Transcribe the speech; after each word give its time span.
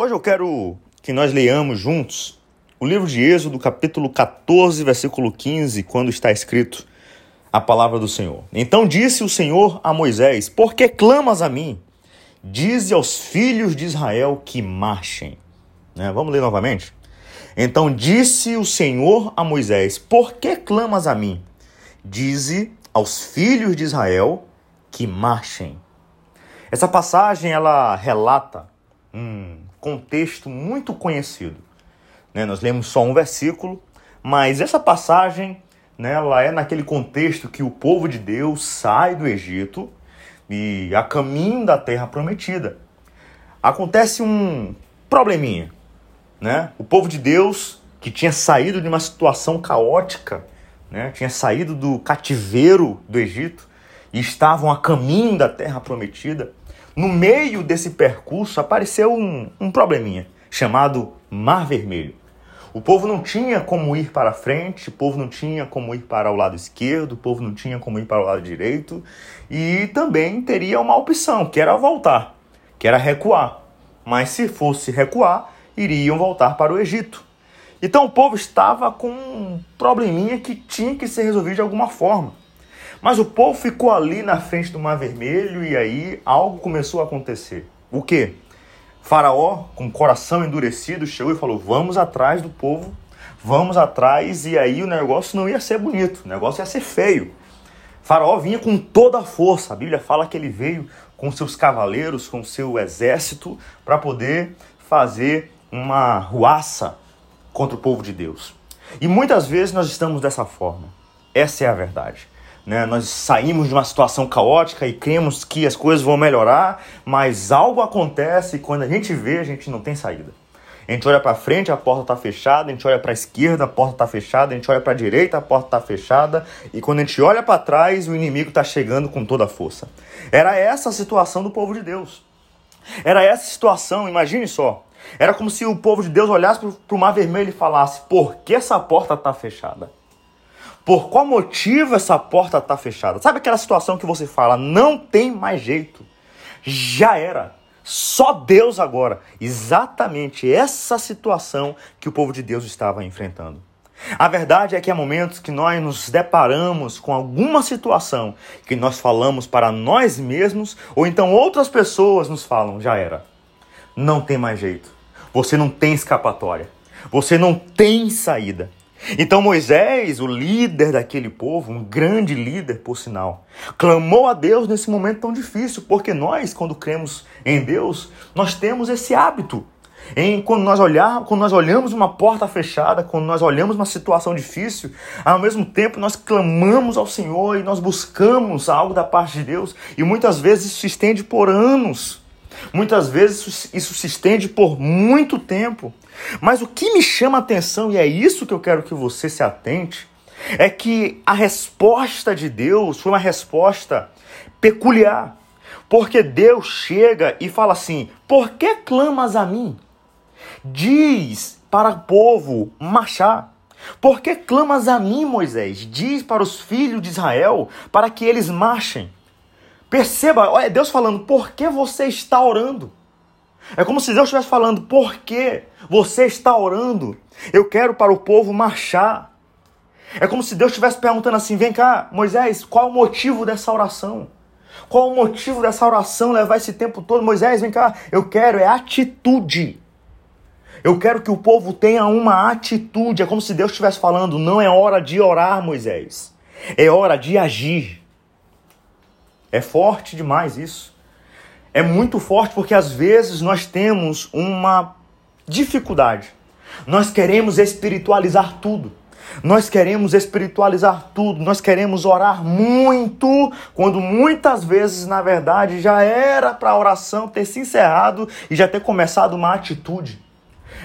Hoje 0.00 0.14
eu 0.14 0.20
quero 0.20 0.76
que 1.02 1.12
nós 1.12 1.32
leiamos 1.32 1.80
juntos 1.80 2.38
o 2.78 2.86
livro 2.86 3.08
de 3.08 3.20
Êxodo, 3.20 3.58
capítulo 3.58 4.08
14, 4.08 4.84
versículo 4.84 5.32
15, 5.32 5.82
quando 5.82 6.08
está 6.08 6.30
escrito 6.30 6.86
a 7.52 7.60
palavra 7.60 7.98
do 7.98 8.06
Senhor. 8.06 8.44
Então 8.52 8.86
disse 8.86 9.24
o 9.24 9.28
Senhor 9.28 9.80
a 9.82 9.92
Moisés: 9.92 10.48
Por 10.48 10.74
que 10.74 10.88
clamas 10.88 11.42
a 11.42 11.48
mim? 11.48 11.82
Dize 12.44 12.94
aos 12.94 13.18
filhos 13.18 13.74
de 13.74 13.86
Israel 13.86 14.40
que 14.44 14.62
marchem. 14.62 15.36
Né? 15.96 16.12
Vamos 16.12 16.32
ler 16.32 16.42
novamente? 16.42 16.94
Então 17.56 17.92
disse 17.92 18.56
o 18.56 18.64
Senhor 18.64 19.32
a 19.36 19.42
Moisés: 19.42 19.98
Por 19.98 20.34
que 20.34 20.54
clamas 20.54 21.08
a 21.08 21.14
mim? 21.16 21.42
Dize 22.04 22.70
aos 22.94 23.20
filhos 23.20 23.74
de 23.74 23.82
Israel 23.82 24.44
que 24.92 25.08
marchem. 25.08 25.76
Essa 26.70 26.86
passagem 26.86 27.50
ela 27.50 27.96
relata 27.96 28.68
um 29.12 29.66
contexto 29.80 30.48
muito 30.48 30.94
conhecido. 30.94 31.56
Né? 32.32 32.44
Nós 32.44 32.60
lemos 32.60 32.86
só 32.86 33.02
um 33.04 33.14
versículo, 33.14 33.82
mas 34.22 34.60
essa 34.60 34.78
passagem 34.78 35.62
né, 35.96 36.12
ela 36.12 36.42
é 36.42 36.52
naquele 36.52 36.84
contexto 36.84 37.48
que 37.48 37.62
o 37.62 37.70
povo 37.70 38.08
de 38.08 38.18
Deus 38.18 38.64
sai 38.64 39.16
do 39.16 39.26
Egito 39.26 39.90
e 40.48 40.90
a 40.94 41.02
caminho 41.02 41.66
da 41.66 41.76
terra 41.76 42.06
prometida. 42.06 42.78
Acontece 43.62 44.22
um 44.22 44.74
probleminha. 45.10 45.70
Né? 46.40 46.70
O 46.78 46.84
povo 46.84 47.08
de 47.08 47.18
Deus, 47.18 47.82
que 48.00 48.10
tinha 48.10 48.30
saído 48.30 48.80
de 48.80 48.86
uma 48.86 49.00
situação 49.00 49.60
caótica, 49.60 50.44
né? 50.90 51.10
tinha 51.10 51.28
saído 51.28 51.74
do 51.74 51.98
cativeiro 51.98 53.00
do 53.08 53.18
Egito 53.18 53.68
e 54.12 54.20
estavam 54.20 54.70
a 54.70 54.78
caminho 54.78 55.36
da 55.36 55.48
terra 55.48 55.80
prometida, 55.80 56.52
no 56.96 57.08
meio 57.08 57.62
desse 57.62 57.90
percurso 57.90 58.60
apareceu 58.60 59.12
um, 59.12 59.50
um 59.60 59.70
probleminha 59.70 60.26
chamado 60.50 61.12
Mar 61.30 61.66
Vermelho. 61.66 62.14
O 62.72 62.80
povo 62.80 63.06
não 63.06 63.22
tinha 63.22 63.60
como 63.60 63.96
ir 63.96 64.10
para 64.10 64.32
frente, 64.32 64.88
o 64.88 64.92
povo 64.92 65.18
não 65.18 65.28
tinha 65.28 65.64
como 65.64 65.94
ir 65.94 66.00
para 66.00 66.30
o 66.30 66.36
lado 66.36 66.54
esquerdo, 66.54 67.12
o 67.12 67.16
povo 67.16 67.42
não 67.42 67.54
tinha 67.54 67.78
como 67.78 67.98
ir 67.98 68.04
para 68.04 68.20
o 68.20 68.26
lado 68.26 68.42
direito, 68.42 69.02
e 69.50 69.88
também 69.94 70.42
teria 70.42 70.78
uma 70.78 70.96
opção, 70.96 71.46
que 71.46 71.60
era 71.60 71.76
voltar, 71.76 72.34
que 72.78 72.86
era 72.86 72.98
recuar. 72.98 73.62
Mas 74.04 74.30
se 74.30 74.48
fosse 74.48 74.90
recuar, 74.90 75.52
iriam 75.76 76.18
voltar 76.18 76.56
para 76.56 76.72
o 76.72 76.78
Egito. 76.78 77.24
Então 77.80 78.04
o 78.04 78.10
povo 78.10 78.36
estava 78.36 78.90
com 78.90 79.10
um 79.10 79.60
probleminha 79.78 80.38
que 80.38 80.54
tinha 80.54 80.94
que 80.94 81.06
ser 81.06 81.22
resolvido 81.22 81.56
de 81.56 81.60
alguma 81.60 81.88
forma. 81.88 82.32
Mas 83.00 83.18
o 83.18 83.24
povo 83.24 83.58
ficou 83.58 83.92
ali 83.92 84.22
na 84.22 84.40
frente 84.40 84.72
do 84.72 84.78
Mar 84.78 84.96
Vermelho 84.96 85.64
e 85.64 85.76
aí 85.76 86.20
algo 86.24 86.58
começou 86.58 87.00
a 87.00 87.04
acontecer. 87.04 87.68
O 87.90 88.02
que? 88.02 88.34
Faraó, 89.02 89.64
com 89.74 89.86
o 89.86 89.90
coração 89.90 90.44
endurecido, 90.44 91.06
chegou 91.06 91.32
e 91.32 91.38
falou: 91.38 91.58
Vamos 91.58 91.96
atrás 91.96 92.42
do 92.42 92.48
povo, 92.48 92.92
vamos 93.42 93.76
atrás, 93.76 94.44
e 94.44 94.58
aí 94.58 94.82
o 94.82 94.86
negócio 94.86 95.38
não 95.38 95.48
ia 95.48 95.60
ser 95.60 95.78
bonito, 95.78 96.22
o 96.24 96.28
negócio 96.28 96.60
ia 96.60 96.66
ser 96.66 96.80
feio. 96.80 97.32
Faraó 98.02 98.38
vinha 98.38 98.58
com 98.58 98.76
toda 98.76 99.18
a 99.18 99.22
força, 99.22 99.74
a 99.74 99.76
Bíblia 99.76 99.98
fala 99.98 100.26
que 100.26 100.36
ele 100.36 100.48
veio 100.48 100.88
com 101.16 101.30
seus 101.30 101.56
cavaleiros, 101.56 102.28
com 102.28 102.42
seu 102.44 102.78
exército, 102.78 103.58
para 103.84 103.98
poder 103.98 104.56
fazer 104.88 105.52
uma 105.70 106.18
ruaça 106.18 106.96
contra 107.52 107.76
o 107.76 107.80
povo 107.80 108.02
de 108.02 108.12
Deus. 108.12 108.54
E 109.00 109.06
muitas 109.06 109.46
vezes 109.46 109.74
nós 109.74 109.88
estamos 109.88 110.20
dessa 110.20 110.44
forma. 110.44 110.88
Essa 111.34 111.64
é 111.64 111.68
a 111.68 111.74
verdade. 111.74 112.26
Né? 112.68 112.84
Nós 112.84 113.08
saímos 113.08 113.66
de 113.66 113.72
uma 113.72 113.82
situação 113.82 114.26
caótica 114.26 114.86
e 114.86 114.92
cremos 114.92 115.42
que 115.42 115.66
as 115.66 115.74
coisas 115.74 116.04
vão 116.04 116.18
melhorar, 116.18 116.84
mas 117.02 117.50
algo 117.50 117.80
acontece 117.80 118.56
e 118.56 118.58
quando 118.58 118.82
a 118.82 118.86
gente 118.86 119.14
vê, 119.14 119.38
a 119.38 119.42
gente 119.42 119.70
não 119.70 119.80
tem 119.80 119.96
saída. 119.96 120.34
A 120.86 120.92
gente 120.92 121.08
olha 121.08 121.18
para 121.18 121.34
frente, 121.34 121.72
a 121.72 121.78
porta 121.78 122.02
está 122.02 122.16
fechada, 122.16 122.68
a 122.68 122.70
gente 122.70 122.86
olha 122.86 122.98
para 122.98 123.10
a 123.10 123.14
esquerda, 123.14 123.64
a 123.64 123.66
porta 123.66 123.94
está 123.94 124.06
fechada, 124.06 124.52
a 124.52 124.54
gente 124.54 124.70
olha 124.70 124.82
para 124.82 124.92
a 124.92 124.96
direita, 124.96 125.38
a 125.38 125.40
porta 125.40 125.68
está 125.68 125.80
fechada, 125.80 126.44
e 126.70 126.78
quando 126.82 126.98
a 126.98 127.04
gente 127.04 127.22
olha 127.22 127.42
para 127.42 127.58
trás, 127.58 128.06
o 128.06 128.14
inimigo 128.14 128.50
está 128.50 128.62
chegando 128.62 129.08
com 129.08 129.24
toda 129.24 129.44
a 129.44 129.48
força. 129.48 129.88
Era 130.30 130.54
essa 130.54 130.90
a 130.90 130.92
situação 130.92 131.42
do 131.42 131.50
povo 131.50 131.72
de 131.72 131.80
Deus. 131.80 132.22
Era 133.02 133.24
essa 133.24 133.44
a 133.44 133.46
situação, 133.46 134.06
imagine 134.06 134.46
só. 134.46 134.84
Era 135.18 135.32
como 135.32 135.48
se 135.48 135.64
o 135.64 135.74
povo 135.74 136.02
de 136.02 136.10
Deus 136.10 136.28
olhasse 136.28 136.60
para 136.60 136.94
o 136.94 136.98
mar 136.98 137.12
vermelho 137.12 137.48
e 137.48 137.52
falasse: 137.52 138.02
por 138.10 138.36
que 138.44 138.54
essa 138.54 138.78
porta 138.78 139.14
está 139.14 139.32
fechada? 139.32 139.90
Por 140.88 141.10
qual 141.10 141.26
motivo 141.26 141.94
essa 141.94 142.18
porta 142.18 142.56
está 142.56 142.74
fechada? 142.74 143.20
Sabe 143.20 143.36
aquela 143.36 143.58
situação 143.58 143.98
que 143.98 144.06
você 144.06 144.26
fala, 144.26 144.56
não 144.56 144.96
tem 144.96 145.30
mais 145.30 145.60
jeito, 145.60 146.02
já 146.62 147.18
era, 147.18 147.54
só 147.84 148.32
Deus 148.32 148.80
agora. 148.80 149.20
Exatamente 149.38 150.50
essa 150.50 150.98
situação 150.98 151.76
que 152.00 152.08
o 152.08 152.12
povo 152.12 152.32
de 152.32 152.42
Deus 152.42 152.64
estava 152.64 153.04
enfrentando. 153.04 153.62
A 154.18 154.28
verdade 154.28 154.76
é 154.76 154.80
que 154.80 154.90
há 154.90 154.94
momentos 154.94 155.38
que 155.38 155.50
nós 155.50 155.78
nos 155.82 156.08
deparamos 156.08 156.98
com 156.98 157.12
alguma 157.12 157.60
situação 157.60 158.34
que 158.66 158.74
nós 158.74 158.98
falamos 158.98 159.46
para 159.46 159.70
nós 159.70 160.18
mesmos, 160.18 160.74
ou 160.96 161.06
então 161.06 161.34
outras 161.34 161.68
pessoas 161.68 162.30
nos 162.30 162.46
falam, 162.46 162.80
já 162.80 162.96
era. 162.96 163.26
Não 163.94 164.22
tem 164.22 164.38
mais 164.38 164.58
jeito. 164.58 164.90
Você 165.34 165.54
não 165.54 165.68
tem 165.68 165.92
escapatória. 165.92 166.70
Você 167.12 167.36
não 167.36 167.54
tem 167.54 168.08
saída. 168.08 168.70
Então 169.18 169.40
Moisés, 169.40 170.20
o 170.20 170.26
líder 170.26 170.92
daquele 170.92 171.28
povo, 171.28 171.72
um 171.72 171.84
grande 171.84 172.34
líder 172.34 172.80
por 172.80 172.96
sinal, 172.96 173.46
clamou 173.76 174.26
a 174.26 174.34
Deus 174.34 174.66
nesse 174.66 174.90
momento 174.90 175.20
tão 175.20 175.32
difícil, 175.32 175.84
porque 175.88 176.12
nós, 176.12 176.52
quando 176.52 176.74
cremos 176.74 177.26
em 177.44 177.64
Deus, 177.64 178.10
nós 178.34 178.54
temos 178.54 178.88
esse 178.88 179.14
hábito. 179.14 179.64
Em, 180.16 180.40
quando, 180.40 180.62
nós 180.62 180.80
olhar, 180.80 181.24
quando 181.24 181.40
nós 181.40 181.52
olhamos 181.52 181.92
uma 181.92 182.14
porta 182.14 182.48
fechada, 182.48 183.02
quando 183.02 183.26
nós 183.26 183.42
olhamos 183.42 183.76
uma 183.76 183.84
situação 183.84 184.34
difícil, 184.34 184.90
ao 185.24 185.38
mesmo 185.38 185.64
tempo 185.66 186.00
nós 186.00 186.16
clamamos 186.16 186.96
ao 186.96 187.06
Senhor 187.06 187.58
e 187.58 187.62
nós 187.62 187.78
buscamos 187.78 188.68
algo 188.68 188.94
da 188.94 189.04
parte 189.04 189.38
de 189.38 189.44
Deus, 189.44 189.74
e 189.96 190.02
muitas 190.02 190.40
vezes 190.40 190.66
isso 190.66 190.80
se 190.80 190.86
estende 190.86 191.22
por 191.22 191.48
anos. 191.48 192.22
Muitas 192.72 193.08
vezes 193.08 193.70
isso 193.72 193.94
se 193.94 194.06
estende 194.06 194.48
por 194.48 194.80
muito 194.80 195.38
tempo. 195.38 195.92
Mas 196.40 196.62
o 196.62 196.66
que 196.66 196.92
me 196.92 197.02
chama 197.02 197.38
a 197.38 197.40
atenção, 197.40 197.90
e 197.90 197.96
é 197.96 198.06
isso 198.06 198.46
que 198.46 198.54
eu 198.54 198.60
quero 198.60 198.82
que 198.82 198.94
você 198.94 199.28
se 199.28 199.42
atente, 199.42 200.08
é 200.58 200.68
que 200.68 201.22
a 201.26 201.32
resposta 201.32 202.34
de 202.34 202.48
Deus 202.48 203.00
foi 203.00 203.12
uma 203.12 203.18
resposta 203.18 204.10
peculiar. 204.60 205.36
Porque 205.88 206.22
Deus 206.22 206.66
chega 206.66 207.36
e 207.40 207.48
fala 207.48 207.72
assim: 207.72 208.10
Por 208.26 208.50
que 208.50 208.76
clamas 208.76 209.34
a 209.34 209.44
mim? 209.46 209.76
Diz 210.64 211.60
para 211.70 211.90
o 211.90 212.00
povo 212.00 212.72
marchar. 212.78 213.54
Por 214.00 214.20
que 214.20 214.34
clamas 214.34 214.88
a 214.88 214.98
mim, 214.98 215.24
Moisés? 215.24 215.78
Diz 215.78 216.22
para 216.22 216.42
os 216.42 216.60
filhos 216.60 217.00
de 217.00 217.08
Israel 217.08 217.68
para 217.92 218.10
que 218.10 218.24
eles 218.24 218.48
marchem. 218.48 219.10
Perceba, 219.88 220.50
olha 220.50 220.68
Deus 220.68 220.90
falando, 220.90 221.20
por 221.20 221.52
que 221.52 221.68
você 221.68 222.06
está 222.06 222.42
orando? 222.42 222.92
É 223.76 223.84
como 223.84 224.00
se 224.00 224.14
Deus 224.14 224.24
estivesse 224.24 224.48
falando, 224.48 224.82
por 224.82 225.16
que 225.16 225.62
você 225.88 226.26
está 226.26 226.56
orando? 226.56 227.16
Eu 227.52 227.68
quero 227.68 227.94
para 227.94 228.12
o 228.12 228.16
povo 228.16 228.52
marchar. 228.52 229.36
É 230.20 230.26
como 230.26 230.42
se 230.42 230.54
Deus 230.54 230.72
estivesse 230.72 230.98
perguntando 230.98 231.36
assim: 231.36 231.56
vem 231.56 231.72
cá, 231.72 232.08
Moisés, 232.10 232.64
qual 232.64 232.88
o 232.88 232.92
motivo 232.92 233.44
dessa 233.44 233.72
oração? 233.72 234.28
Qual 234.88 235.10
o 235.10 235.16
motivo 235.16 235.60
dessa 235.60 235.86
oração 235.86 236.32
levar 236.32 236.56
esse 236.56 236.72
tempo 236.72 237.02
todo? 237.02 237.22
Moisés, 237.22 237.60
vem 237.60 237.70
cá, 237.70 237.94
eu 238.10 238.28
quero 238.28 238.58
é 238.58 238.66
atitude. 238.66 239.80
Eu 240.82 240.98
quero 240.98 241.20
que 241.20 241.30
o 241.30 241.36
povo 241.36 241.72
tenha 241.72 242.06
uma 242.06 242.50
atitude. 242.50 243.22
É 243.22 243.26
como 243.26 243.40
se 243.40 243.52
Deus 243.52 243.70
estivesse 243.70 243.98
falando: 243.98 244.38
não 244.38 244.60
é 244.60 244.68
hora 244.68 245.00
de 245.00 245.20
orar, 245.20 245.62
Moisés. 245.62 246.34
É 246.76 246.88
hora 246.90 247.16
de 247.16 247.36
agir. 247.36 248.02
É 249.50 249.60
forte 249.60 250.16
demais 250.16 250.56
isso. 250.56 250.94
É 251.72 251.82
muito 251.82 252.18
forte 252.18 252.54
porque 252.54 252.74
às 252.74 252.90
vezes 252.92 253.40
nós 253.40 253.66
temos 253.66 254.28
uma 254.32 254.96
dificuldade. 255.46 256.28
Nós 256.86 257.10
queremos 257.10 257.58
espiritualizar 257.58 258.58
tudo. 258.60 258.92
Nós 259.42 259.68
queremos 259.68 260.14
espiritualizar 260.14 261.10
tudo, 261.14 261.42
nós 261.42 261.60
queremos 261.60 262.04
orar 262.04 262.42
muito, 262.42 263.52
quando 263.74 264.00
muitas 264.00 264.64
vezes, 264.64 265.06
na 265.06 265.22
verdade, 265.22 265.80
já 265.80 266.02
era 266.02 266.54
para 266.54 266.70
a 266.70 266.78
oração 266.78 267.28
ter 267.28 267.44
se 267.44 267.60
encerrado 267.60 268.28
e 268.50 268.56
já 268.56 268.66
ter 268.66 268.80
começado 268.80 269.34
uma 269.34 269.54
atitude. 269.54 270.18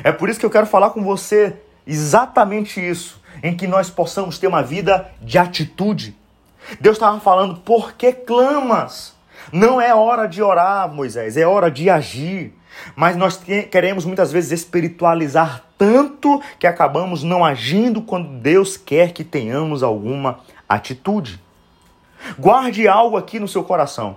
É 0.04 0.12
por 0.12 0.30
isso 0.30 0.40
que 0.40 0.46
eu 0.46 0.50
quero 0.50 0.68
falar 0.68 0.92
com 0.92 1.04
você 1.04 1.56
exatamente 1.88 2.86
isso, 2.86 3.22
em 3.42 3.56
que 3.56 3.66
nós 3.66 3.90
possamos 3.90 4.38
ter 4.38 4.48
uma 4.48 4.62
vida 4.62 5.10
de 5.22 5.38
atitude. 5.38 6.16
Deus 6.80 6.98
estava 6.98 7.20
falando, 7.20 7.60
por 7.62 7.94
que 7.94 8.12
clamas? 8.12 9.13
Não 9.52 9.80
é 9.80 9.94
hora 9.94 10.28
de 10.28 10.42
orar, 10.42 10.92
Moisés, 10.92 11.38
é 11.38 11.46
hora 11.46 11.70
de 11.70 11.90
agir. 11.90 12.54
Mas 12.96 13.16
nós 13.16 13.38
queremos 13.72 14.06
muitas 14.06 14.32
vezes 14.32 14.52
espiritualizar 14.52 15.64
tanto 15.78 16.42
que 16.58 16.66
acabamos 16.66 17.24
não 17.24 17.44
agindo 17.44 18.02
quando 18.02 18.40
Deus 18.40 18.78
quer 18.78 19.12
que 19.12 19.24
tenhamos 19.24 19.84
alguma 19.84 20.40
atitude. 20.68 21.42
Guarde 22.40 22.88
algo 22.88 23.18
aqui 23.18 23.40
no 23.40 23.48
seu 23.48 23.64
coração. 23.64 24.16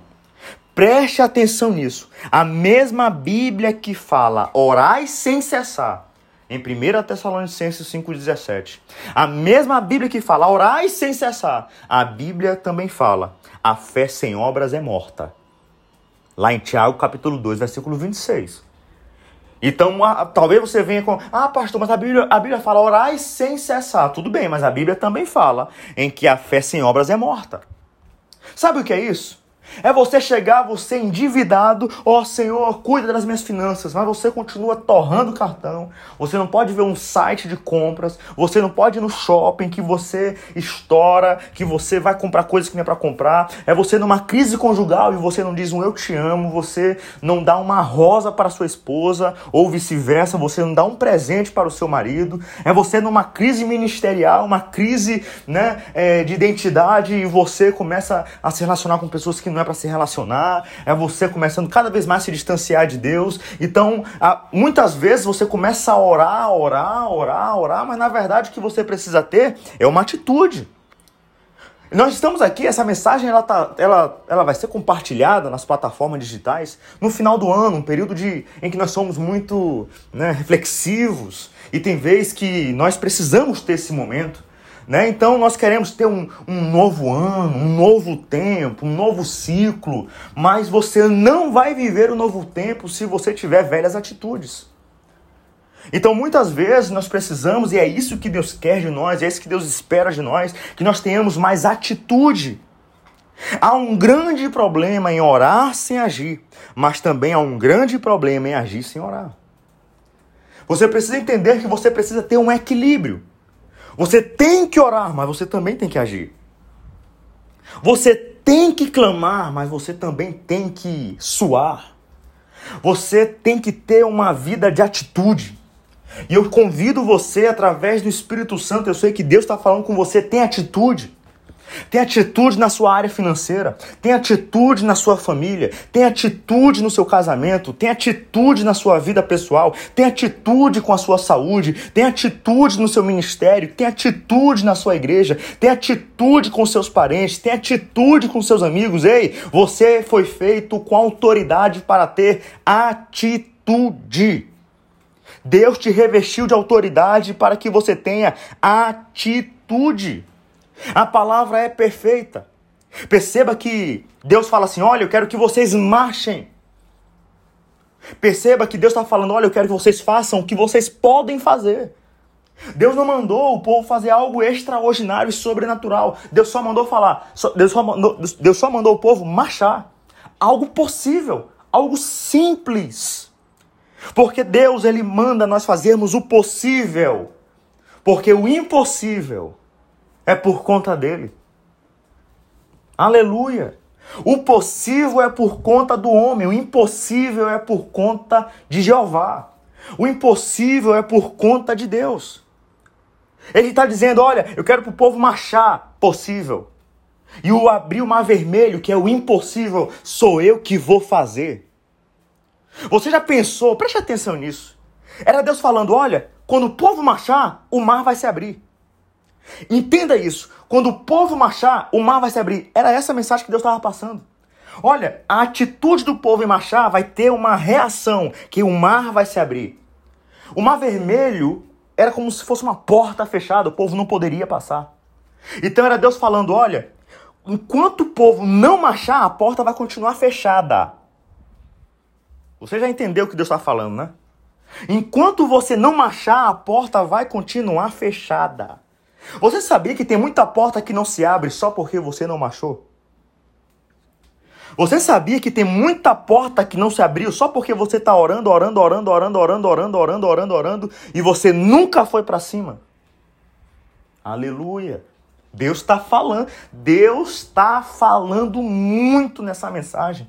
Preste 0.74 1.22
atenção 1.22 1.72
nisso. 1.72 2.10
A 2.30 2.44
mesma 2.44 3.08
Bíblia 3.08 3.72
que 3.72 3.94
fala 3.94 4.50
orai 4.52 5.06
sem 5.06 5.40
cessar, 5.40 6.05
em 6.48 6.58
1 6.58 7.02
Tessalonicenses 7.02 7.86
5,17. 7.92 8.80
A 9.14 9.26
mesma 9.26 9.80
Bíblia 9.80 10.08
que 10.08 10.20
fala 10.20 10.48
orai 10.48 10.88
sem 10.88 11.12
cessar, 11.12 11.68
a 11.88 12.04
Bíblia 12.04 12.56
também 12.56 12.88
fala 12.88 13.36
a 13.62 13.74
fé 13.74 14.06
sem 14.06 14.36
obras 14.36 14.72
é 14.72 14.80
morta. 14.80 15.34
Lá 16.36 16.52
em 16.52 16.58
Tiago 16.58 16.98
capítulo 16.98 17.36
2, 17.38 17.58
versículo 17.58 17.96
26. 17.96 18.62
Então, 19.60 19.98
talvez 20.32 20.60
você 20.60 20.82
venha 20.82 21.02
com, 21.02 21.18
ah, 21.32 21.48
pastor, 21.48 21.80
mas 21.80 21.90
a 21.90 21.96
Bíblia, 21.96 22.28
a 22.30 22.38
Bíblia 22.38 22.60
fala 22.60 22.80
orai 22.80 23.18
sem 23.18 23.56
cessar. 23.58 24.10
Tudo 24.12 24.30
bem, 24.30 24.48
mas 24.48 24.62
a 24.62 24.70
Bíblia 24.70 24.94
também 24.94 25.26
fala 25.26 25.68
em 25.96 26.10
que 26.10 26.28
a 26.28 26.36
fé 26.36 26.60
sem 26.60 26.82
obras 26.82 27.10
é 27.10 27.16
morta. 27.16 27.62
Sabe 28.54 28.80
o 28.80 28.84
que 28.84 28.92
é 28.92 29.00
isso? 29.00 29.42
É 29.82 29.92
você 29.92 30.20
chegar, 30.20 30.62
você 30.62 30.98
endividado, 30.98 31.90
ó 32.04 32.20
oh, 32.20 32.24
Senhor, 32.24 32.80
cuida 32.82 33.12
das 33.12 33.24
minhas 33.24 33.42
finanças, 33.42 33.92
mas 33.94 34.06
você 34.06 34.30
continua 34.30 34.76
torrando 34.76 35.30
o 35.30 35.34
cartão, 35.34 35.90
você 36.18 36.36
não 36.36 36.46
pode 36.46 36.72
ver 36.72 36.82
um 36.82 36.96
site 36.96 37.48
de 37.48 37.56
compras, 37.56 38.18
você 38.36 38.60
não 38.60 38.70
pode 38.70 38.98
ir 38.98 39.02
no 39.02 39.10
shopping 39.10 39.68
que 39.68 39.80
você 39.80 40.36
estoura, 40.54 41.38
que 41.54 41.64
você 41.64 42.00
vai 42.00 42.18
comprar 42.18 42.44
coisas 42.44 42.68
que 42.68 42.76
não 42.76 42.82
é 42.82 42.84
para 42.84 42.96
comprar, 42.96 43.50
é 43.66 43.74
você 43.74 43.98
numa 43.98 44.20
crise 44.20 44.56
conjugal 44.56 45.12
e 45.12 45.16
você 45.16 45.42
não 45.44 45.54
diz 45.54 45.72
um 45.72 45.82
eu 45.82 45.92
te 45.92 46.14
amo, 46.14 46.50
você 46.50 46.98
não 47.20 47.42
dá 47.42 47.56
uma 47.58 47.80
rosa 47.80 48.32
para 48.32 48.50
sua 48.50 48.66
esposa, 48.66 49.34
ou 49.52 49.70
vice-versa, 49.70 50.38
você 50.38 50.60
não 50.62 50.74
dá 50.74 50.84
um 50.84 50.94
presente 50.94 51.50
para 51.50 51.68
o 51.68 51.70
seu 51.70 51.88
marido, 51.88 52.40
é 52.64 52.72
você 52.72 53.00
numa 53.00 53.24
crise 53.24 53.64
ministerial, 53.64 54.44
uma 54.44 54.60
crise 54.60 55.24
né, 55.46 55.82
é, 55.94 56.24
de 56.24 56.34
identidade 56.34 57.14
e 57.14 57.24
você 57.24 57.72
começa 57.72 58.24
a 58.42 58.50
se 58.50 58.62
relacionar 58.62 58.98
com 58.98 59.08
pessoas 59.08 59.40
que 59.40 59.50
não 59.50 59.55
é 59.60 59.64
para 59.64 59.74
se 59.74 59.86
relacionar, 59.86 60.64
é 60.84 60.94
você 60.94 61.28
começando 61.28 61.68
cada 61.68 61.90
vez 61.90 62.06
mais 62.06 62.22
a 62.22 62.24
se 62.26 62.32
distanciar 62.32 62.86
de 62.86 62.98
Deus. 62.98 63.38
Então, 63.60 64.04
muitas 64.52 64.94
vezes 64.94 65.24
você 65.24 65.44
começa 65.46 65.92
a 65.92 65.98
orar, 65.98 66.50
orar, 66.50 67.12
orar, 67.12 67.58
orar, 67.58 67.86
mas 67.86 67.98
na 67.98 68.08
verdade 68.08 68.50
o 68.50 68.52
que 68.52 68.60
você 68.60 68.82
precisa 68.82 69.22
ter 69.22 69.56
é 69.78 69.86
uma 69.86 70.00
atitude. 70.00 70.68
Nós 71.90 72.14
estamos 72.14 72.42
aqui, 72.42 72.66
essa 72.66 72.84
mensagem 72.84 73.28
ela, 73.28 73.42
tá, 73.42 73.72
ela, 73.78 74.20
ela 74.28 74.42
vai 74.42 74.54
ser 74.56 74.66
compartilhada 74.66 75.48
nas 75.48 75.64
plataformas 75.64 76.18
digitais 76.18 76.78
no 77.00 77.08
final 77.10 77.38
do 77.38 77.50
ano, 77.52 77.76
um 77.76 77.82
período 77.82 78.12
de, 78.12 78.44
em 78.60 78.70
que 78.70 78.76
nós 78.76 78.90
somos 78.90 79.16
muito 79.16 79.88
né, 80.12 80.32
reflexivos 80.32 81.50
e 81.72 81.78
tem 81.78 81.96
vezes 81.96 82.32
que 82.32 82.72
nós 82.72 82.96
precisamos 82.96 83.60
ter 83.60 83.74
esse 83.74 83.92
momento. 83.92 84.44
Né? 84.86 85.08
Então 85.08 85.36
nós 85.36 85.56
queremos 85.56 85.90
ter 85.90 86.06
um, 86.06 86.28
um 86.46 86.70
novo 86.70 87.12
ano, 87.12 87.58
um 87.58 87.74
novo 87.74 88.16
tempo, 88.16 88.86
um 88.86 88.94
novo 88.94 89.24
ciclo, 89.24 90.06
mas 90.34 90.68
você 90.68 91.08
não 91.08 91.52
vai 91.52 91.74
viver 91.74 92.10
o 92.10 92.14
novo 92.14 92.44
tempo 92.44 92.88
se 92.88 93.04
você 93.04 93.32
tiver 93.32 93.64
velhas 93.64 93.96
atitudes. 93.96 94.68
Então 95.92 96.14
muitas 96.14 96.50
vezes 96.50 96.90
nós 96.90 97.08
precisamos, 97.08 97.72
e 97.72 97.78
é 97.78 97.86
isso 97.86 98.18
que 98.18 98.28
Deus 98.28 98.52
quer 98.52 98.80
de 98.80 98.90
nós, 98.90 99.22
é 99.22 99.26
isso 99.26 99.40
que 99.40 99.48
Deus 99.48 99.66
espera 99.66 100.12
de 100.12 100.22
nós, 100.22 100.54
que 100.76 100.84
nós 100.84 101.00
tenhamos 101.00 101.36
mais 101.36 101.64
atitude. 101.64 102.60
Há 103.60 103.74
um 103.74 103.96
grande 103.96 104.48
problema 104.48 105.12
em 105.12 105.20
orar 105.20 105.74
sem 105.74 105.98
agir, 105.98 106.40
mas 106.74 107.00
também 107.00 107.32
há 107.32 107.38
um 107.38 107.58
grande 107.58 107.98
problema 107.98 108.48
em 108.48 108.54
agir 108.54 108.82
sem 108.82 109.02
orar. 109.02 109.36
Você 110.68 110.88
precisa 110.88 111.18
entender 111.18 111.60
que 111.60 111.66
você 111.66 111.90
precisa 111.90 112.22
ter 112.22 112.38
um 112.38 112.50
equilíbrio. 112.50 113.22
Você 113.96 114.20
tem 114.20 114.68
que 114.68 114.78
orar, 114.78 115.14
mas 115.14 115.26
você 115.26 115.46
também 115.46 115.76
tem 115.76 115.88
que 115.88 115.98
agir. 115.98 116.32
Você 117.82 118.14
tem 118.14 118.72
que 118.72 118.90
clamar, 118.90 119.52
mas 119.52 119.68
você 119.68 119.92
também 119.92 120.32
tem 120.32 120.68
que 120.68 121.16
suar. 121.18 121.96
Você 122.82 123.26
tem 123.26 123.58
que 123.58 123.72
ter 123.72 124.04
uma 124.04 124.32
vida 124.32 124.70
de 124.70 124.82
atitude. 124.82 125.58
E 126.28 126.34
eu 126.34 126.48
convido 126.50 127.04
você, 127.04 127.46
através 127.46 128.02
do 128.02 128.08
Espírito 128.08 128.58
Santo, 128.58 128.88
eu 128.88 128.94
sei 128.94 129.12
que 129.12 129.22
Deus 129.22 129.44
está 129.44 129.58
falando 129.58 129.84
com 129.84 129.94
você, 129.94 130.22
tem 130.22 130.42
atitude. 130.42 131.15
Tem 131.90 132.00
atitude 132.00 132.58
na 132.58 132.68
sua 132.68 132.94
área 132.94 133.10
financeira, 133.10 133.76
tem 134.00 134.12
atitude 134.12 134.84
na 134.84 134.94
sua 134.94 135.16
família, 135.16 135.70
tem 135.92 136.04
atitude 136.04 136.82
no 136.82 136.90
seu 136.90 137.04
casamento, 137.04 137.72
tem 137.72 137.88
atitude 137.88 138.64
na 138.64 138.74
sua 138.74 138.98
vida 138.98 139.22
pessoal, 139.22 139.74
tem 139.94 140.04
atitude 140.04 140.80
com 140.80 140.92
a 140.92 140.98
sua 140.98 141.18
saúde, 141.18 141.72
tem 141.92 142.04
atitude 142.04 142.80
no 142.80 142.88
seu 142.88 143.02
ministério, 143.02 143.68
tem 143.68 143.86
atitude 143.86 144.64
na 144.64 144.74
sua 144.74 144.96
igreja, 144.96 145.38
tem 145.58 145.70
atitude 145.70 146.50
com 146.50 146.64
seus 146.64 146.88
parentes, 146.88 147.38
tem 147.38 147.52
atitude 147.52 148.28
com 148.28 148.40
seus 148.40 148.62
amigos. 148.62 149.04
Ei, 149.04 149.34
você 149.52 150.02
foi 150.02 150.24
feito 150.24 150.78
com 150.80 150.96
autoridade 150.96 151.80
para 151.80 152.06
ter 152.06 152.42
atitude. 152.64 154.46
Deus 155.44 155.78
te 155.78 155.90
revestiu 155.90 156.46
de 156.46 156.54
autoridade 156.54 157.34
para 157.34 157.56
que 157.56 157.70
você 157.70 157.94
tenha 157.94 158.34
atitude. 158.60 160.24
A 160.94 161.06
palavra 161.06 161.58
é 161.58 161.68
perfeita. 161.68 162.46
Perceba 163.08 163.54
que 163.54 164.06
Deus 164.24 164.48
fala 164.48 164.64
assim: 164.64 164.80
olha, 164.80 165.04
eu 165.04 165.08
quero 165.08 165.26
que 165.26 165.36
vocês 165.36 165.74
marchem. 165.74 166.48
Perceba 168.20 168.66
que 168.66 168.78
Deus 168.78 168.92
está 168.92 169.04
falando: 169.04 169.34
olha, 169.34 169.46
eu 169.46 169.50
quero 169.50 169.66
que 169.66 169.72
vocês 169.72 170.00
façam 170.00 170.40
o 170.40 170.46
que 170.46 170.54
vocês 170.54 170.88
podem 170.88 171.38
fazer. 171.38 171.94
Deus 172.74 172.94
não 172.94 173.04
mandou 173.04 173.54
o 173.54 173.60
povo 173.60 173.86
fazer 173.86 174.08
algo 174.08 174.42
extraordinário 174.42 175.28
e 175.28 175.32
sobrenatural. 175.32 176.16
Deus 176.32 176.48
só 176.48 176.62
mandou 176.62 176.86
falar, 176.86 177.32
Deus 177.54 177.70
só 177.70 177.82
mandou, 177.82 178.18
Deus 178.40 178.56
só 178.56 178.70
mandou 178.70 178.94
o 178.94 178.98
povo 178.98 179.24
marchar. 179.26 179.92
Algo 180.40 180.66
possível, 180.66 181.48
algo 181.70 181.96
simples. 181.96 183.30
Porque 184.14 184.42
Deus 184.44 184.84
ele 184.84 185.02
manda 185.02 185.46
nós 185.46 185.64
fazermos 185.64 186.14
o 186.14 186.22
possível. 186.22 187.32
Porque 188.02 188.32
o 188.32 188.46
impossível 188.46 189.54
é 190.26 190.34
por 190.34 190.64
conta 190.64 190.96
dele. 190.96 191.32
Aleluia! 192.98 193.78
O 194.24 194.38
possível 194.38 195.20
é 195.20 195.30
por 195.30 195.60
conta 195.60 195.96
do 195.96 196.10
homem, 196.10 196.46
o 196.46 196.52
impossível 196.52 197.48
é 197.48 197.58
por 197.58 197.86
conta 197.86 198.48
de 198.68 198.82
Jeová. 198.82 199.52
O 199.96 200.06
impossível 200.06 200.94
é 200.94 201.02
por 201.02 201.34
conta 201.34 201.74
de 201.74 201.86
Deus. 201.86 202.44
Ele 203.54 203.68
está 203.68 203.86
dizendo: 203.86 204.20
olha, 204.20 204.46
eu 204.56 204.64
quero 204.64 204.82
para 204.82 204.90
o 204.90 204.96
povo 204.96 205.18
marchar, 205.18 205.96
possível. 206.00 206.70
E 207.42 207.52
o 207.52 207.68
abrir 207.68 208.02
o 208.02 208.06
mar 208.06 208.22
vermelho, 208.22 208.80
que 208.80 208.90
é 208.90 208.96
o 208.96 209.08
impossível, 209.08 209.92
sou 210.02 210.40
eu 210.40 210.60
que 210.60 210.78
vou 210.78 211.00
fazer. 211.00 211.70
Você 212.90 213.10
já 213.10 213.20
pensou, 213.20 213.76
preste 213.76 213.98
atenção 213.98 214.36
nisso. 214.36 214.78
Era 215.24 215.42
Deus 215.42 215.60
falando: 215.60 215.94
olha, 215.94 216.30
quando 216.46 216.66
o 216.66 216.74
povo 216.74 217.02
marchar, 217.02 217.66
o 217.70 217.80
mar 217.80 218.02
vai 218.02 218.16
se 218.16 218.26
abrir. 218.26 218.65
Entenda 219.70 220.16
isso. 220.16 220.50
Quando 220.68 220.88
o 220.88 221.00
povo 221.00 221.36
marchar, 221.36 221.88
o 221.92 222.00
mar 222.00 222.20
vai 222.20 222.30
se 222.30 222.38
abrir. 222.38 222.70
Era 222.74 222.90
essa 222.90 223.12
a 223.12 223.14
mensagem 223.14 223.44
que 223.44 223.50
Deus 223.50 223.60
estava 223.60 223.80
passando. 223.80 224.22
Olha, 224.82 225.22
a 225.28 225.42
atitude 225.42 226.04
do 226.04 226.16
povo 226.16 226.42
em 226.42 226.46
marchar 226.46 226.90
vai 226.90 227.02
ter 227.02 227.30
uma 227.30 227.56
reação, 227.56 228.32
que 228.50 228.62
o 228.62 228.70
mar 228.70 229.12
vai 229.12 229.24
se 229.24 229.40
abrir. 229.40 229.80
O 230.54 230.60
mar 230.60 230.78
vermelho 230.78 231.64
era 231.96 232.12
como 232.12 232.30
se 232.30 232.44
fosse 232.44 232.62
uma 232.62 232.74
porta 232.74 233.24
fechada, 233.24 233.68
o 233.68 233.72
povo 233.72 233.96
não 233.96 234.04
poderia 234.04 234.46
passar. 234.46 234.94
Então 235.62 235.86
era 235.86 235.96
Deus 235.96 236.16
falando: 236.16 236.52
olha, 236.52 236.92
enquanto 237.46 238.02
o 238.02 238.06
povo 238.06 238.44
não 238.44 238.76
marchar, 238.76 239.22
a 239.22 239.30
porta 239.30 239.64
vai 239.64 239.72
continuar 239.72 240.14
fechada. 240.14 240.92
Você 242.60 242.78
já 242.78 242.88
entendeu 242.88 243.24
o 243.24 243.28
que 243.28 243.36
Deus 243.36 243.46
está 243.46 243.58
falando, 243.58 243.96
né? 243.96 244.10
Enquanto 244.88 245.46
você 245.46 245.76
não 245.76 245.94
marchar, 245.94 246.48
a 246.48 246.54
porta 246.54 247.04
vai 247.04 247.24
continuar 247.26 247.92
fechada. 247.92 248.80
Você 249.40 249.60
sabia 249.60 249.94
que 249.94 250.04
tem 250.04 250.16
muita 250.16 250.46
porta 250.46 250.80
que 250.80 250.92
não 250.92 251.04
se 251.04 251.24
abre 251.24 251.50
só 251.50 251.70
porque 251.70 251.98
você 251.98 252.26
não 252.26 252.38
marchou? 252.38 252.86
Você 254.76 255.00
sabia 255.00 255.40
que 255.40 255.50
tem 255.50 255.64
muita 255.64 256.14
porta 256.14 256.64
que 256.64 256.76
não 256.76 256.90
se 256.90 257.00
abriu 257.00 257.32
só 257.32 257.48
porque 257.48 257.72
você 257.72 257.96
está 257.96 258.14
orando, 258.14 258.50
orando, 258.50 258.78
orando, 258.78 259.10
orando, 259.10 259.38
orando, 259.38 259.68
orando, 259.68 259.98
orando, 259.98 260.26
orando, 260.26 260.54
orando 260.54 260.90
e 261.14 261.22
você 261.22 261.50
nunca 261.52 262.04
foi 262.04 262.22
para 262.22 262.38
cima? 262.38 262.78
Aleluia! 264.22 265.02
Deus 265.52 265.78
está 265.78 265.98
falando, 265.98 266.48
Deus 266.70 267.38
está 267.38 267.82
falando 267.82 268.60
muito 268.60 269.42
nessa 269.42 269.70
mensagem. 269.70 270.28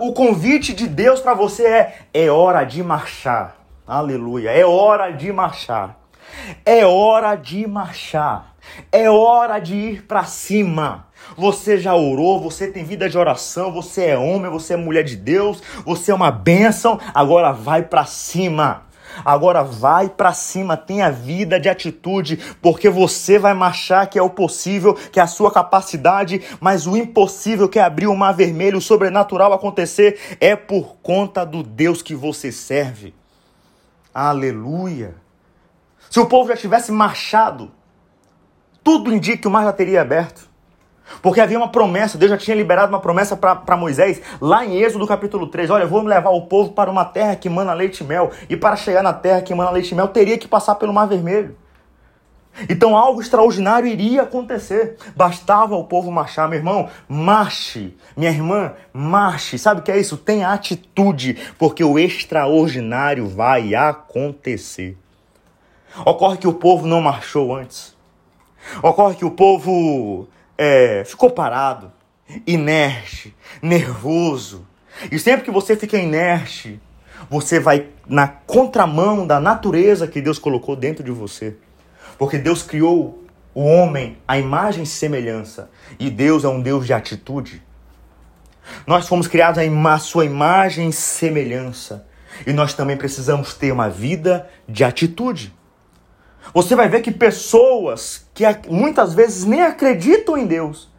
O 0.00 0.12
convite 0.12 0.74
de 0.74 0.88
Deus 0.88 1.20
para 1.20 1.34
você 1.34 1.64
é: 1.64 1.98
é 2.12 2.30
hora 2.30 2.64
de 2.64 2.82
marchar. 2.82 3.56
Aleluia! 3.86 4.50
É 4.50 4.66
hora 4.66 5.12
de 5.12 5.32
marchar. 5.32 6.03
É 6.64 6.84
hora 6.84 7.34
de 7.36 7.66
marchar. 7.66 8.54
É 8.90 9.10
hora 9.10 9.58
de 9.58 9.74
ir 9.74 10.02
para 10.02 10.24
cima. 10.24 11.06
Você 11.36 11.78
já 11.78 11.94
orou, 11.94 12.40
você 12.40 12.68
tem 12.68 12.84
vida 12.84 13.08
de 13.08 13.16
oração, 13.16 13.72
você 13.72 14.06
é 14.06 14.18
homem, 14.18 14.50
você 14.50 14.74
é 14.74 14.76
mulher 14.76 15.04
de 15.04 15.16
Deus, 15.16 15.62
você 15.84 16.12
é 16.12 16.14
uma 16.14 16.30
bênção, 16.30 16.98
agora 17.14 17.52
vai 17.52 17.82
para 17.82 18.04
cima. 18.04 18.82
Agora 19.24 19.62
vai 19.62 20.08
para 20.08 20.32
cima, 20.32 20.76
tenha 20.76 21.10
vida 21.10 21.60
de 21.60 21.68
atitude, 21.68 22.36
porque 22.60 22.88
você 22.88 23.38
vai 23.38 23.54
marchar 23.54 24.08
que 24.08 24.18
é 24.18 24.22
o 24.22 24.30
possível, 24.30 24.94
que 24.94 25.20
é 25.20 25.22
a 25.22 25.26
sua 25.26 25.52
capacidade, 25.52 26.42
mas 26.60 26.86
o 26.86 26.96
impossível 26.96 27.68
que 27.68 27.78
é 27.78 27.82
abrir 27.82 28.06
o 28.06 28.16
mar 28.16 28.32
vermelho, 28.32 28.78
o 28.78 28.82
sobrenatural 28.82 29.52
acontecer, 29.52 30.36
é 30.40 30.56
por 30.56 30.96
conta 30.96 31.44
do 31.44 31.62
Deus 31.62 32.02
que 32.02 32.14
você 32.14 32.50
serve. 32.50 33.14
Aleluia. 34.12 35.23
Se 36.14 36.20
o 36.20 36.26
povo 36.26 36.48
já 36.48 36.56
tivesse 36.56 36.92
marchado, 36.92 37.72
tudo 38.84 39.12
indica 39.12 39.36
que 39.36 39.48
o 39.48 39.50
mar 39.50 39.64
já 39.64 39.72
teria 39.72 40.00
aberto. 40.00 40.48
Porque 41.20 41.40
havia 41.40 41.58
uma 41.58 41.72
promessa, 41.72 42.16
Deus 42.16 42.30
já 42.30 42.38
tinha 42.38 42.56
liberado 42.56 42.92
uma 42.92 43.00
promessa 43.00 43.36
para 43.36 43.76
Moisés, 43.76 44.22
lá 44.40 44.64
em 44.64 44.76
Êxodo 44.76 45.08
capítulo 45.08 45.48
3. 45.48 45.70
Olha, 45.70 45.82
eu 45.82 45.88
vou 45.88 46.00
levar 46.04 46.30
o 46.30 46.42
povo 46.42 46.70
para 46.70 46.88
uma 46.88 47.04
terra 47.04 47.34
que 47.34 47.48
mana 47.48 47.72
leite 47.72 48.04
e 48.04 48.06
mel. 48.06 48.30
E 48.48 48.56
para 48.56 48.76
chegar 48.76 49.02
na 49.02 49.12
terra 49.12 49.42
que 49.42 49.52
mana 49.52 49.70
leite 49.70 49.90
e 49.90 49.94
mel, 49.96 50.06
teria 50.06 50.38
que 50.38 50.46
passar 50.46 50.76
pelo 50.76 50.94
Mar 50.94 51.08
Vermelho. 51.08 51.56
Então 52.70 52.96
algo 52.96 53.20
extraordinário 53.20 53.88
iria 53.88 54.22
acontecer. 54.22 54.96
Bastava 55.16 55.74
o 55.74 55.82
povo 55.82 56.12
marchar. 56.12 56.48
Meu 56.48 56.60
irmão, 56.60 56.88
marche. 57.08 57.92
Minha 58.16 58.30
irmã, 58.30 58.72
marche. 58.92 59.58
Sabe 59.58 59.80
o 59.80 59.82
que 59.82 59.90
é 59.90 59.98
isso? 59.98 60.16
Tenha 60.16 60.50
atitude, 60.50 61.36
porque 61.58 61.82
o 61.82 61.98
extraordinário 61.98 63.26
vai 63.26 63.74
acontecer. 63.74 64.96
Ocorre 66.04 66.38
que 66.38 66.48
o 66.48 66.52
povo 66.52 66.86
não 66.86 67.00
marchou 67.00 67.54
antes. 67.54 67.94
Ocorre 68.82 69.14
que 69.14 69.24
o 69.24 69.30
povo 69.30 70.26
é, 70.56 71.04
ficou 71.04 71.30
parado, 71.30 71.92
inerte, 72.46 73.34
nervoso. 73.62 74.66
E 75.10 75.18
sempre 75.18 75.44
que 75.44 75.50
você 75.50 75.76
fica 75.76 75.98
inerte, 75.98 76.80
você 77.28 77.60
vai 77.60 77.88
na 78.06 78.26
contramão 78.26 79.26
da 79.26 79.38
natureza 79.38 80.08
que 80.08 80.20
Deus 80.20 80.38
colocou 80.38 80.74
dentro 80.74 81.04
de 81.04 81.10
você. 81.10 81.56
Porque 82.18 82.38
Deus 82.38 82.62
criou 82.62 83.22
o 83.54 83.62
homem 83.62 84.18
à 84.26 84.38
imagem 84.38 84.82
e 84.82 84.86
semelhança. 84.86 85.70
E 85.98 86.10
Deus 86.10 86.44
é 86.44 86.48
um 86.48 86.60
Deus 86.60 86.86
de 86.86 86.92
atitude. 86.92 87.62
Nós 88.86 89.06
fomos 89.06 89.28
criados 89.28 89.58
à 89.62 89.98
sua 89.98 90.24
imagem 90.24 90.88
e 90.88 90.92
semelhança. 90.92 92.06
E 92.46 92.52
nós 92.52 92.74
também 92.74 92.96
precisamos 92.96 93.54
ter 93.54 93.72
uma 93.72 93.88
vida 93.88 94.48
de 94.68 94.82
atitude. 94.82 95.54
Você 96.52 96.74
vai 96.74 96.88
ver 96.88 97.00
que 97.00 97.10
pessoas 97.10 98.26
que 98.34 98.44
muitas 98.68 99.14
vezes 99.14 99.44
nem 99.44 99.62
acreditam 99.62 100.36
em 100.36 100.46
Deus 100.46 100.92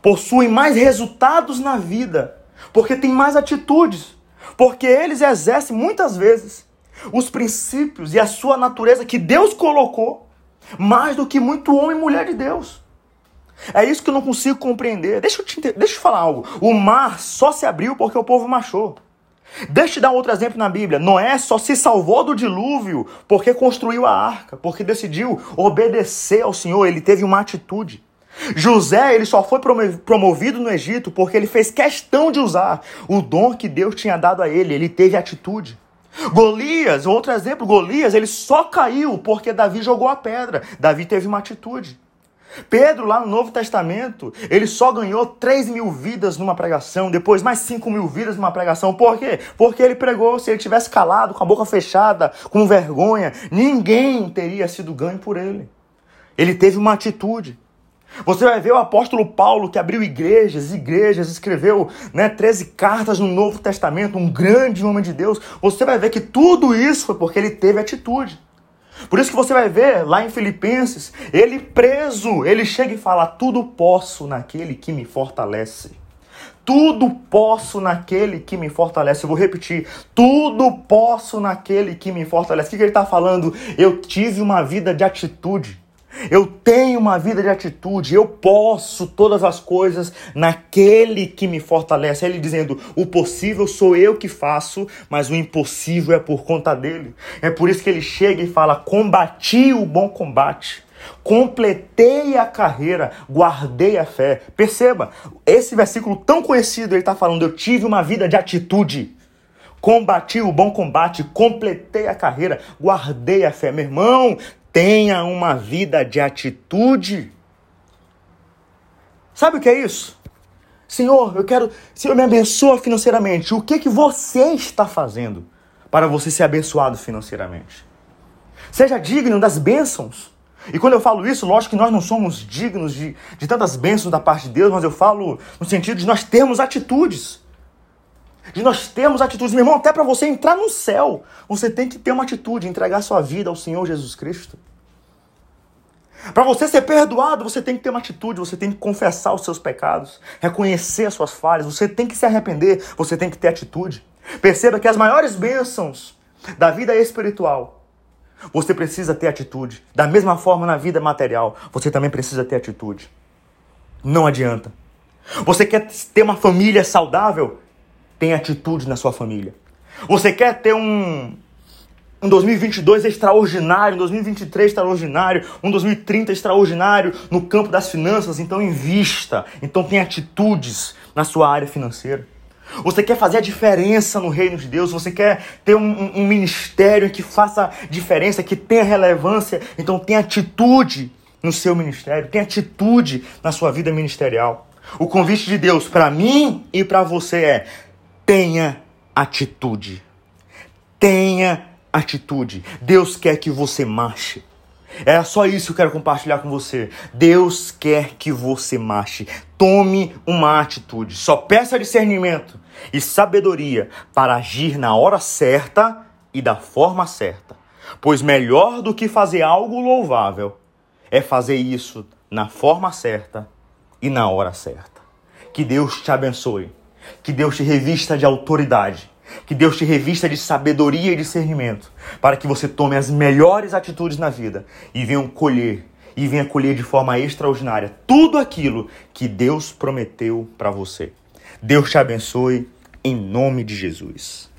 possuem 0.00 0.48
mais 0.48 0.76
resultados 0.76 1.58
na 1.58 1.76
vida, 1.76 2.36
porque 2.72 2.96
têm 2.96 3.10
mais 3.10 3.36
atitudes, 3.36 4.16
porque 4.56 4.86
eles 4.86 5.20
exercem 5.20 5.76
muitas 5.76 6.16
vezes 6.16 6.66
os 7.12 7.28
princípios 7.28 8.14
e 8.14 8.20
a 8.20 8.26
sua 8.26 8.56
natureza 8.56 9.04
que 9.04 9.18
Deus 9.18 9.52
colocou 9.52 10.28
mais 10.78 11.16
do 11.16 11.26
que 11.26 11.38
muito 11.38 11.76
homem 11.76 11.96
e 11.96 12.00
mulher 12.00 12.24
de 12.26 12.34
Deus. 12.34 12.82
É 13.72 13.84
isso 13.84 14.02
que 14.02 14.10
eu 14.10 14.14
não 14.14 14.22
consigo 14.22 14.58
compreender. 14.58 15.20
Deixa 15.20 15.40
eu 15.40 15.46
te, 15.46 15.60
deixa 15.60 15.78
eu 15.78 15.86
te 15.86 15.98
falar 15.98 16.18
algo. 16.18 16.46
O 16.60 16.74
mar 16.74 17.18
só 17.18 17.52
se 17.52 17.64
abriu 17.64 17.96
porque 17.96 18.18
o 18.18 18.24
povo 18.24 18.46
marchou. 18.46 18.96
Deixa 19.70 19.90
eu 19.90 19.94
te 19.94 20.00
dar 20.00 20.10
outro 20.12 20.32
exemplo 20.32 20.58
na 20.58 20.68
Bíblia. 20.68 20.98
Noé 20.98 21.38
só 21.38 21.56
se 21.58 21.76
salvou 21.76 22.22
do 22.24 22.34
dilúvio 22.34 23.06
porque 23.26 23.54
construiu 23.54 24.04
a 24.04 24.10
arca, 24.10 24.56
porque 24.56 24.84
decidiu 24.84 25.40
obedecer 25.56 26.42
ao 26.42 26.52
Senhor, 26.52 26.86
ele 26.86 27.00
teve 27.00 27.24
uma 27.24 27.40
atitude. 27.40 28.04
José, 28.54 29.14
ele 29.14 29.24
só 29.24 29.42
foi 29.42 29.60
promovido 30.04 30.60
no 30.60 30.68
Egito 30.68 31.10
porque 31.10 31.36
ele 31.36 31.46
fez 31.46 31.70
questão 31.70 32.30
de 32.30 32.38
usar 32.38 32.82
o 33.08 33.22
dom 33.22 33.54
que 33.54 33.68
Deus 33.68 33.94
tinha 33.94 34.16
dado 34.16 34.42
a 34.42 34.48
ele, 34.48 34.74
ele 34.74 34.88
teve 34.88 35.16
atitude. 35.16 35.78
Golias, 36.32 37.06
outro 37.06 37.32
exemplo, 37.32 37.66
Golias, 37.66 38.14
ele 38.14 38.26
só 38.26 38.64
caiu 38.64 39.18
porque 39.18 39.52
Davi 39.52 39.82
jogou 39.82 40.08
a 40.08 40.16
pedra. 40.16 40.62
Davi 40.78 41.04
teve 41.04 41.26
uma 41.26 41.38
atitude. 41.38 41.98
Pedro, 42.68 43.06
lá 43.06 43.20
no 43.20 43.26
Novo 43.26 43.50
Testamento, 43.50 44.32
ele 44.50 44.66
só 44.66 44.92
ganhou 44.92 45.26
3 45.26 45.68
mil 45.68 45.90
vidas 45.90 46.36
numa 46.36 46.54
pregação, 46.54 47.10
depois 47.10 47.42
mais 47.42 47.60
5 47.60 47.90
mil 47.90 48.06
vidas 48.06 48.36
numa 48.36 48.50
pregação. 48.50 48.94
Por 48.94 49.18
quê? 49.18 49.38
Porque 49.56 49.82
ele 49.82 49.94
pregou, 49.94 50.38
se 50.38 50.50
ele 50.50 50.58
tivesse 50.58 50.90
calado, 50.90 51.34
com 51.34 51.42
a 51.42 51.46
boca 51.46 51.64
fechada, 51.64 52.32
com 52.50 52.66
vergonha, 52.66 53.32
ninguém 53.50 54.28
teria 54.30 54.68
sido 54.68 54.94
ganho 54.94 55.18
por 55.18 55.36
ele. 55.36 55.68
Ele 56.36 56.54
teve 56.54 56.76
uma 56.76 56.92
atitude. 56.92 57.58
Você 58.24 58.44
vai 58.44 58.60
ver 58.60 58.72
o 58.72 58.76
apóstolo 58.76 59.26
Paulo 59.26 59.70
que 59.70 59.78
abriu 59.78 60.02
igrejas, 60.02 60.72
igrejas, 60.72 61.28
escreveu 61.28 61.88
né, 62.14 62.28
13 62.28 62.66
cartas 62.66 63.18
no 63.18 63.26
Novo 63.26 63.58
Testamento, 63.58 64.16
um 64.16 64.30
grande 64.30 64.84
homem 64.84 65.02
de 65.02 65.12
Deus. 65.12 65.40
Você 65.60 65.84
vai 65.84 65.98
ver 65.98 66.10
que 66.10 66.20
tudo 66.20 66.74
isso 66.74 67.06
foi 67.06 67.14
porque 67.16 67.38
ele 67.38 67.50
teve 67.50 67.78
atitude. 67.78 68.40
Por 69.08 69.18
isso 69.18 69.30
que 69.30 69.36
você 69.36 69.52
vai 69.52 69.68
ver 69.68 70.06
lá 70.06 70.24
em 70.24 70.30
Filipenses, 70.30 71.12
ele 71.32 71.58
preso, 71.58 72.44
ele 72.44 72.64
chega 72.64 72.94
e 72.94 72.98
fala: 72.98 73.26
Tudo 73.26 73.64
posso 73.64 74.26
naquele 74.26 74.74
que 74.74 74.92
me 74.92 75.04
fortalece. 75.04 75.92
Tudo 76.66 77.10
posso 77.30 77.80
naquele 77.80 78.40
que 78.40 78.56
me 78.56 78.68
fortalece. 78.68 79.24
Eu 79.24 79.28
vou 79.28 79.38
repetir: 79.38 79.86
tudo 80.12 80.78
posso 80.88 81.40
naquele 81.40 81.94
que 81.94 82.10
me 82.10 82.24
fortalece. 82.24 82.74
O 82.74 82.78
que 82.78 82.82
ele 82.82 82.90
está 82.90 83.06
falando? 83.06 83.54
Eu 83.78 84.00
tive 84.00 84.40
uma 84.40 84.62
vida 84.62 84.92
de 84.92 85.04
atitude. 85.04 85.80
Eu 86.30 86.46
tenho 86.46 86.98
uma 86.98 87.18
vida 87.18 87.42
de 87.42 87.48
atitude, 87.48 88.14
eu 88.14 88.26
posso 88.26 89.06
todas 89.06 89.44
as 89.44 89.60
coisas 89.60 90.12
naquele 90.34 91.26
que 91.26 91.46
me 91.46 91.60
fortalece. 91.60 92.24
Ele 92.24 92.38
dizendo: 92.38 92.80
o 92.94 93.06
possível 93.06 93.66
sou 93.66 93.96
eu 93.96 94.16
que 94.16 94.28
faço, 94.28 94.86
mas 95.08 95.30
o 95.30 95.34
impossível 95.34 96.14
é 96.14 96.18
por 96.18 96.44
conta 96.44 96.74
dele. 96.74 97.14
É 97.42 97.50
por 97.50 97.68
isso 97.68 97.82
que 97.82 97.90
ele 97.90 98.02
chega 98.02 98.42
e 98.42 98.48
fala: 98.48 98.76
combati 98.76 99.72
o 99.72 99.84
bom 99.84 100.08
combate. 100.08 100.84
Completei 101.22 102.36
a 102.36 102.46
carreira, 102.46 103.12
guardei 103.30 103.98
a 103.98 104.04
fé. 104.04 104.40
Perceba, 104.56 105.10
esse 105.44 105.76
versículo 105.76 106.16
tão 106.16 106.42
conhecido, 106.42 106.94
ele 106.94 107.00
está 107.00 107.14
falando: 107.14 107.42
Eu 107.42 107.54
tive 107.54 107.84
uma 107.84 108.02
vida 108.02 108.28
de 108.28 108.36
atitude 108.36 109.14
combati 109.78 110.40
o 110.40 110.50
bom 110.50 110.72
combate, 110.72 111.22
completei 111.22 112.08
a 112.08 112.14
carreira, 112.14 112.58
guardei 112.80 113.44
a 113.44 113.52
fé. 113.52 113.70
Meu 113.70 113.84
irmão, 113.84 114.36
Tenha 114.76 115.24
uma 115.24 115.54
vida 115.54 116.04
de 116.04 116.20
atitude. 116.20 117.32
Sabe 119.32 119.56
o 119.56 119.60
que 119.60 119.70
é 119.70 119.80
isso? 119.82 120.20
Senhor, 120.86 121.34
eu 121.34 121.44
quero. 121.44 121.70
Senhor, 121.94 122.14
me 122.14 122.22
abençoa 122.22 122.76
financeiramente. 122.76 123.54
O 123.54 123.62
que, 123.62 123.78
que 123.78 123.88
você 123.88 124.52
está 124.52 124.84
fazendo 124.84 125.46
para 125.90 126.06
você 126.06 126.30
ser 126.30 126.42
abençoado 126.42 126.98
financeiramente? 126.98 127.86
Seja 128.70 128.98
digno 128.98 129.40
das 129.40 129.56
bênçãos. 129.56 130.30
E 130.70 130.78
quando 130.78 130.92
eu 130.92 131.00
falo 131.00 131.26
isso, 131.26 131.46
lógico 131.46 131.70
que 131.70 131.76
nós 131.76 131.90
não 131.90 132.02
somos 132.02 132.46
dignos 132.46 132.92
de, 132.92 133.16
de 133.38 133.46
tantas 133.46 133.76
bênçãos 133.76 134.12
da 134.12 134.20
parte 134.20 134.42
de 134.48 134.50
Deus, 134.50 134.70
mas 134.70 134.84
eu 134.84 134.90
falo 134.90 135.38
no 135.58 135.64
sentido 135.64 135.96
de 135.96 136.06
nós 136.06 136.22
termos 136.22 136.60
atitudes 136.60 137.40
de 138.52 138.62
nós 138.62 138.88
termos 138.88 139.20
atitudes. 139.20 139.54
Meu 139.54 139.62
irmão, 139.62 139.76
até 139.76 139.92
para 139.92 140.02
você 140.02 140.26
entrar 140.26 140.56
no 140.56 140.68
céu, 140.68 141.24
você 141.48 141.70
tem 141.70 141.88
que 141.88 141.98
ter 141.98 142.12
uma 142.12 142.24
atitude, 142.24 142.68
entregar 142.68 143.02
sua 143.02 143.20
vida 143.20 143.50
ao 143.50 143.56
Senhor 143.56 143.86
Jesus 143.86 144.14
Cristo. 144.14 144.58
Para 146.32 146.42
você 146.42 146.66
ser 146.66 146.82
perdoado, 146.82 147.44
você 147.44 147.62
tem 147.62 147.76
que 147.76 147.82
ter 147.82 147.90
uma 147.90 147.98
atitude, 147.98 148.40
você 148.40 148.56
tem 148.56 148.72
que 148.72 148.78
confessar 148.78 149.32
os 149.32 149.44
seus 149.44 149.58
pecados, 149.58 150.20
reconhecer 150.40 151.06
as 151.06 151.14
suas 151.14 151.32
falhas, 151.32 151.66
você 151.66 151.88
tem 151.88 152.06
que 152.06 152.16
se 152.16 152.26
arrepender, 152.26 152.82
você 152.96 153.16
tem 153.16 153.30
que 153.30 153.38
ter 153.38 153.48
atitude. 153.48 154.04
Perceba 154.40 154.80
que 154.80 154.88
as 154.88 154.96
maiores 154.96 155.36
bênçãos 155.36 156.16
da 156.58 156.70
vida 156.70 156.94
espiritual, 156.96 157.84
você 158.52 158.74
precisa 158.74 159.14
ter 159.14 159.28
atitude. 159.28 159.84
Da 159.94 160.06
mesma 160.06 160.36
forma 160.36 160.66
na 160.66 160.76
vida 160.76 161.00
material, 161.00 161.56
você 161.72 161.90
também 161.90 162.10
precisa 162.10 162.44
ter 162.44 162.56
atitude. 162.56 163.10
Não 164.02 164.26
adianta. 164.26 164.72
Você 165.44 165.66
quer 165.66 165.88
ter 166.12 166.22
uma 166.22 166.36
família 166.36 166.84
saudável? 166.84 167.60
Tem 168.18 168.32
atitude 168.32 168.88
na 168.88 168.96
sua 168.96 169.12
família. 169.12 169.54
Você 170.08 170.32
quer 170.32 170.60
ter 170.60 170.74
um, 170.74 171.34
um 172.20 172.28
2022 172.28 173.04
extraordinário, 173.04 173.94
um 173.94 173.98
2023 173.98 174.68
extraordinário, 174.68 175.44
um 175.62 175.70
2030 175.70 176.32
extraordinário 176.32 177.12
no 177.30 177.42
campo 177.42 177.68
das 177.68 177.90
finanças, 177.90 178.38
então 178.38 178.60
invista, 178.60 179.44
então 179.62 179.82
tenha 179.82 180.02
atitudes 180.02 180.94
na 181.14 181.24
sua 181.24 181.48
área 181.50 181.66
financeira. 181.66 182.26
Você 182.82 183.02
quer 183.02 183.16
fazer 183.16 183.38
a 183.38 183.40
diferença 183.40 184.20
no 184.20 184.28
reino 184.28 184.56
de 184.56 184.66
Deus, 184.66 184.90
você 184.90 185.10
quer 185.10 185.42
ter 185.64 185.76
um, 185.76 186.18
um, 186.18 186.26
ministério 186.26 187.08
que 187.10 187.22
faça 187.22 187.70
diferença, 187.88 188.42
que 188.42 188.56
tenha 188.56 188.82
relevância, 188.82 189.60
então 189.78 189.98
tenha 189.98 190.18
atitude 190.18 191.12
no 191.42 191.52
seu 191.52 191.76
ministério, 191.76 192.28
tenha 192.28 192.42
atitude 192.42 193.24
na 193.42 193.52
sua 193.52 193.70
vida 193.70 193.92
ministerial. 193.92 194.68
O 194.98 195.06
convite 195.06 195.46
de 195.46 195.58
Deus 195.58 195.88
para 195.88 196.10
mim 196.10 196.64
e 196.72 196.84
para 196.84 197.02
você 197.02 197.36
é: 197.36 197.66
Tenha 198.26 198.82
atitude. 199.14 200.02
Tenha 200.98 201.68
atitude. 201.92 202.64
Deus 202.82 203.16
quer 203.16 203.36
que 203.36 203.48
você 203.48 203.84
marche. 203.84 204.44
É 205.04 205.22
só 205.22 205.46
isso 205.46 205.66
que 205.66 205.72
eu 205.72 205.76
quero 205.76 205.90
compartilhar 205.92 206.38
com 206.38 206.50
você. 206.50 206.90
Deus 207.14 207.70
quer 207.70 208.14
que 208.18 208.32
você 208.32 208.78
marche. 208.78 209.28
Tome 209.56 210.16
uma 210.26 210.60
atitude. 210.60 211.14
Só 211.14 211.36
peça 211.36 211.78
discernimento 211.78 212.58
e 212.92 213.00
sabedoria 213.00 213.90
para 214.12 214.34
agir 214.34 214.76
na 214.76 214.96
hora 214.96 215.20
certa 215.20 216.04
e 216.34 216.42
da 216.42 216.56
forma 216.56 217.06
certa. 217.06 217.54
Pois 218.00 218.22
melhor 218.22 218.82
do 218.82 218.92
que 218.92 219.06
fazer 219.06 219.42
algo 219.42 219.80
louvável 219.80 220.58
é 221.12 221.20
fazer 221.20 221.56
isso 221.56 222.04
na 222.28 222.48
forma 222.48 222.90
certa 222.90 223.48
e 224.02 224.10
na 224.10 224.28
hora 224.28 224.52
certa. 224.52 225.00
Que 225.52 225.64
Deus 225.64 226.00
te 226.02 226.10
abençoe. 226.10 226.75
Que 227.22 227.32
Deus 227.32 227.56
te 227.56 227.62
revista 227.62 228.16
de 228.16 228.24
autoridade. 228.24 229.10
Que 229.44 229.54
Deus 229.54 229.76
te 229.76 229.84
revista 229.84 230.28
de 230.28 230.36
sabedoria 230.36 231.12
e 231.12 231.16
discernimento, 231.16 231.92
para 232.20 232.36
que 232.36 232.46
você 232.46 232.68
tome 232.68 232.96
as 232.96 233.10
melhores 233.10 233.74
atitudes 233.74 234.18
na 234.18 234.30
vida 234.30 234.64
e 234.94 235.04
venha 235.04 235.26
colher 235.28 235.84
e 236.16 236.26
venha 236.26 236.46
colher 236.46 236.74
de 236.74 236.82
forma 236.82 237.18
extraordinária 237.18 237.94
tudo 238.06 238.38
aquilo 238.38 238.88
que 239.12 239.28
Deus 239.28 239.70
prometeu 239.70 240.48
para 240.56 240.70
você. 240.70 241.12
Deus 241.60 241.90
te 241.90 241.98
abençoe 241.98 242.68
em 243.04 243.14
nome 243.14 243.62
de 243.62 243.74
Jesus. 243.74 244.50